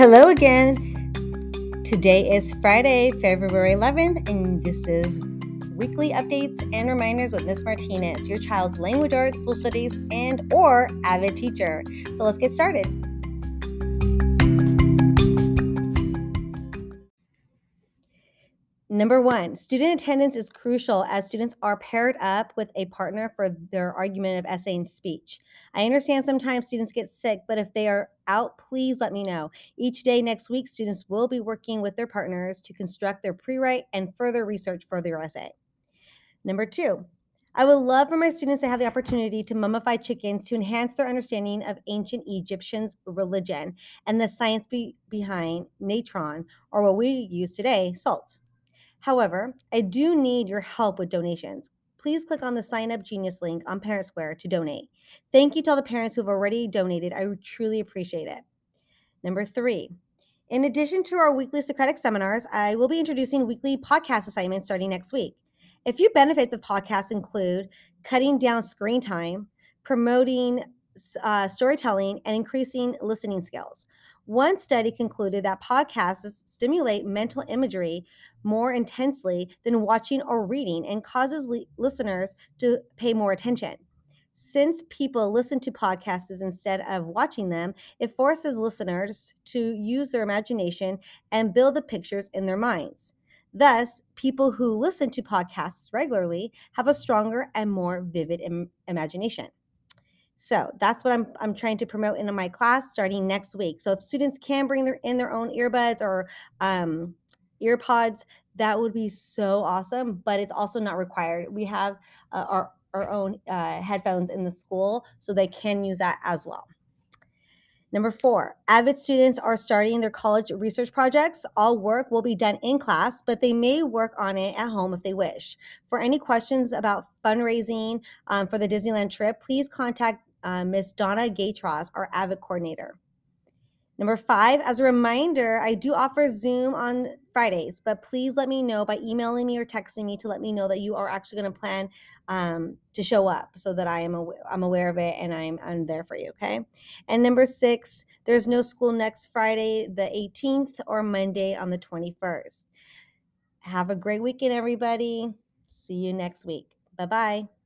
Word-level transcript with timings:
Hello 0.00 0.30
again. 0.30 0.76
Today 1.84 2.34
is 2.34 2.54
Friday, 2.62 3.10
February 3.20 3.74
11th, 3.74 4.30
and 4.30 4.62
this 4.62 4.88
is 4.88 5.20
weekly 5.76 6.12
updates 6.12 6.66
and 6.72 6.88
reminders 6.88 7.34
with 7.34 7.44
Miss 7.44 7.62
Martinez, 7.66 8.26
your 8.26 8.38
child's 8.38 8.78
language 8.78 9.12
arts, 9.12 9.36
social 9.40 9.54
studies, 9.54 9.98
and 10.10 10.50
or 10.54 10.88
AVID 11.04 11.36
teacher. 11.36 11.84
So 12.14 12.24
let's 12.24 12.38
get 12.38 12.54
started. 12.54 12.86
Number 19.00 19.22
one, 19.22 19.56
student 19.56 19.98
attendance 19.98 20.36
is 20.36 20.50
crucial 20.50 21.04
as 21.04 21.26
students 21.26 21.54
are 21.62 21.78
paired 21.78 22.18
up 22.20 22.52
with 22.58 22.70
a 22.76 22.84
partner 22.84 23.32
for 23.34 23.48
their 23.72 23.94
argument 23.94 24.38
of 24.38 24.52
essay 24.52 24.76
and 24.76 24.86
speech. 24.86 25.40
I 25.72 25.86
understand 25.86 26.22
sometimes 26.22 26.66
students 26.66 26.92
get 26.92 27.08
sick, 27.08 27.40
but 27.48 27.56
if 27.56 27.72
they 27.72 27.88
are 27.88 28.10
out, 28.26 28.58
please 28.58 29.00
let 29.00 29.14
me 29.14 29.22
know. 29.22 29.50
Each 29.78 30.02
day 30.02 30.20
next 30.20 30.50
week, 30.50 30.68
students 30.68 31.06
will 31.08 31.28
be 31.28 31.40
working 31.40 31.80
with 31.80 31.96
their 31.96 32.06
partners 32.06 32.60
to 32.60 32.74
construct 32.74 33.22
their 33.22 33.32
pre 33.32 33.56
write 33.56 33.84
and 33.94 34.14
further 34.18 34.44
research 34.44 34.84
for 34.86 35.00
their 35.00 35.22
essay. 35.22 35.48
Number 36.44 36.66
two, 36.66 37.06
I 37.54 37.64
would 37.64 37.76
love 37.76 38.10
for 38.10 38.18
my 38.18 38.28
students 38.28 38.60
to 38.60 38.68
have 38.68 38.80
the 38.80 38.86
opportunity 38.86 39.42
to 39.44 39.54
mummify 39.54 40.04
chickens 40.04 40.44
to 40.44 40.54
enhance 40.54 40.92
their 40.92 41.08
understanding 41.08 41.64
of 41.64 41.78
ancient 41.86 42.24
Egyptians' 42.26 42.98
religion 43.06 43.76
and 44.06 44.20
the 44.20 44.28
science 44.28 44.66
be- 44.66 44.94
behind 45.08 45.68
natron, 45.80 46.44
or 46.70 46.82
what 46.82 46.96
we 46.96 47.08
use 47.08 47.52
today, 47.52 47.94
salt. 47.94 48.40
However, 49.00 49.54
I 49.72 49.80
do 49.80 50.16
need 50.16 50.48
your 50.48 50.60
help 50.60 50.98
with 50.98 51.08
donations. 51.08 51.70
Please 51.98 52.24
click 52.24 52.42
on 52.42 52.54
the 52.54 52.62
Sign 52.62 52.90
Up 52.92 53.02
Genius 53.02 53.42
link 53.42 53.62
on 53.66 53.80
Parent 53.80 54.06
Square 54.06 54.36
to 54.36 54.48
donate. 54.48 54.88
Thank 55.32 55.54
you 55.54 55.62
to 55.62 55.70
all 55.70 55.76
the 55.76 55.82
parents 55.82 56.14
who 56.14 56.22
have 56.22 56.28
already 56.28 56.66
donated. 56.66 57.12
I 57.12 57.26
truly 57.42 57.80
appreciate 57.80 58.26
it. 58.26 58.42
Number 59.22 59.44
three, 59.44 59.90
in 60.48 60.64
addition 60.64 61.02
to 61.04 61.16
our 61.16 61.32
weekly 61.34 61.60
Socratic 61.60 61.98
seminars, 61.98 62.46
I 62.52 62.74
will 62.74 62.88
be 62.88 62.98
introducing 62.98 63.46
weekly 63.46 63.76
podcast 63.76 64.26
assignments 64.26 64.66
starting 64.66 64.90
next 64.90 65.12
week. 65.12 65.36
A 65.86 65.92
few 65.92 66.10
benefits 66.10 66.52
of 66.52 66.60
podcasts 66.60 67.12
include 67.12 67.68
cutting 68.02 68.38
down 68.38 68.62
screen 68.62 69.00
time, 69.00 69.48
promoting 69.84 70.64
uh, 71.22 71.48
storytelling, 71.48 72.20
and 72.24 72.34
increasing 72.34 72.96
listening 73.00 73.40
skills. 73.40 73.86
One 74.30 74.58
study 74.58 74.92
concluded 74.92 75.44
that 75.44 75.60
podcasts 75.60 76.48
stimulate 76.48 77.04
mental 77.04 77.42
imagery 77.48 78.04
more 78.44 78.72
intensely 78.72 79.50
than 79.64 79.80
watching 79.80 80.22
or 80.22 80.46
reading 80.46 80.86
and 80.86 81.02
causes 81.02 81.48
li- 81.48 81.66
listeners 81.78 82.36
to 82.60 82.78
pay 82.94 83.12
more 83.12 83.32
attention. 83.32 83.74
Since 84.30 84.84
people 84.88 85.32
listen 85.32 85.58
to 85.58 85.72
podcasts 85.72 86.40
instead 86.40 86.80
of 86.82 87.06
watching 87.06 87.48
them, 87.48 87.74
it 87.98 88.14
forces 88.14 88.56
listeners 88.56 89.34
to 89.46 89.72
use 89.72 90.12
their 90.12 90.22
imagination 90.22 91.00
and 91.32 91.52
build 91.52 91.74
the 91.74 91.82
pictures 91.82 92.30
in 92.32 92.46
their 92.46 92.56
minds. 92.56 93.14
Thus, 93.52 94.00
people 94.14 94.52
who 94.52 94.78
listen 94.78 95.10
to 95.10 95.22
podcasts 95.22 95.92
regularly 95.92 96.52
have 96.74 96.86
a 96.86 96.94
stronger 96.94 97.50
and 97.52 97.72
more 97.72 98.00
vivid 98.00 98.40
Im- 98.40 98.70
imagination. 98.86 99.48
So 100.42 100.70
that's 100.80 101.04
what 101.04 101.12
I'm 101.12 101.26
I'm 101.38 101.54
trying 101.54 101.76
to 101.76 101.86
promote 101.86 102.16
in 102.16 102.34
my 102.34 102.48
class 102.48 102.92
starting 102.92 103.26
next 103.26 103.54
week. 103.54 103.78
So 103.78 103.92
if 103.92 104.00
students 104.00 104.38
can 104.38 104.66
bring 104.66 104.86
their 104.86 104.98
in 105.04 105.18
their 105.18 105.30
own 105.30 105.50
earbuds 105.50 106.00
or 106.00 106.30
um, 106.62 107.14
earpods, 107.62 108.24
that 108.56 108.80
would 108.80 108.94
be 108.94 109.10
so 109.10 109.62
awesome. 109.62 110.22
But 110.24 110.40
it's 110.40 110.50
also 110.50 110.80
not 110.80 110.96
required. 110.96 111.52
We 111.52 111.66
have 111.66 111.98
uh, 112.32 112.46
our 112.48 112.70
our 112.94 113.10
own 113.10 113.38
uh, 113.46 113.82
headphones 113.82 114.30
in 114.30 114.44
the 114.44 114.50
school, 114.50 115.04
so 115.18 115.34
they 115.34 115.46
can 115.46 115.84
use 115.84 115.98
that 115.98 116.18
as 116.24 116.46
well. 116.46 116.66
Number 117.92 118.10
four, 118.10 118.56
AVID 118.70 118.96
students 118.96 119.38
are 119.38 119.58
starting 119.58 120.00
their 120.00 120.08
college 120.08 120.50
research 120.52 120.90
projects. 120.90 121.44
All 121.54 121.76
work 121.76 122.10
will 122.10 122.22
be 122.22 122.34
done 122.34 122.56
in 122.62 122.78
class, 122.78 123.20
but 123.20 123.42
they 123.42 123.52
may 123.52 123.82
work 123.82 124.14
on 124.16 124.38
it 124.38 124.58
at 124.58 124.70
home 124.70 124.94
if 124.94 125.02
they 125.02 125.12
wish. 125.12 125.58
For 125.88 125.98
any 126.00 126.18
questions 126.18 126.72
about 126.72 127.06
fundraising 127.22 128.02
um, 128.28 128.46
for 128.46 128.56
the 128.56 128.68
Disneyland 128.68 129.10
trip, 129.10 129.40
please 129.40 129.68
contact 129.68 130.22
uh, 130.42 130.64
Miss 130.64 130.92
Donna 130.92 131.28
Gatros, 131.28 131.90
our 131.94 132.08
AVID 132.12 132.40
coordinator. 132.40 132.98
Number 134.00 134.16
five, 134.16 134.60
as 134.60 134.80
a 134.80 134.84
reminder, 134.84 135.60
I 135.60 135.74
do 135.74 135.92
offer 135.92 136.26
Zoom 136.26 136.74
on 136.74 137.08
Fridays, 137.34 137.82
but 137.84 138.00
please 138.00 138.34
let 138.34 138.48
me 138.48 138.62
know 138.62 138.82
by 138.82 138.96
emailing 138.96 139.46
me 139.46 139.58
or 139.58 139.66
texting 139.66 140.06
me 140.06 140.16
to 140.16 140.28
let 140.28 140.40
me 140.40 140.52
know 140.52 140.66
that 140.68 140.80
you 140.80 140.94
are 140.94 141.10
actually 141.10 141.42
going 141.42 141.52
to 141.52 141.60
plan 141.60 141.90
um, 142.26 142.78
to 142.94 143.02
show 143.02 143.28
up 143.28 143.50
so 143.56 143.74
that 143.74 143.86
I 143.86 144.00
am 144.00 144.14
aw- 144.14 144.32
I'm 144.50 144.62
aware 144.62 144.88
of 144.88 144.96
it 144.96 145.16
and 145.18 145.34
I'm, 145.34 145.58
I'm 145.62 145.84
there 145.84 146.02
for 146.02 146.16
you. 146.16 146.30
Okay. 146.30 146.60
And 147.08 147.22
number 147.22 147.44
six, 147.44 148.06
there's 148.24 148.48
no 148.48 148.62
school 148.62 148.90
next 148.90 149.26
Friday, 149.26 149.86
the 149.94 150.08
18th, 150.34 150.80
or 150.86 151.02
Monday 151.02 151.54
on 151.54 151.68
the 151.68 151.78
21st. 151.78 152.64
Have 153.64 153.90
a 153.90 153.94
great 153.96 154.22
weekend, 154.22 154.54
everybody. 154.54 155.28
See 155.68 155.96
you 155.96 156.14
next 156.14 156.46
week. 156.46 156.68
Bye 156.96 157.04
bye. 157.04 157.59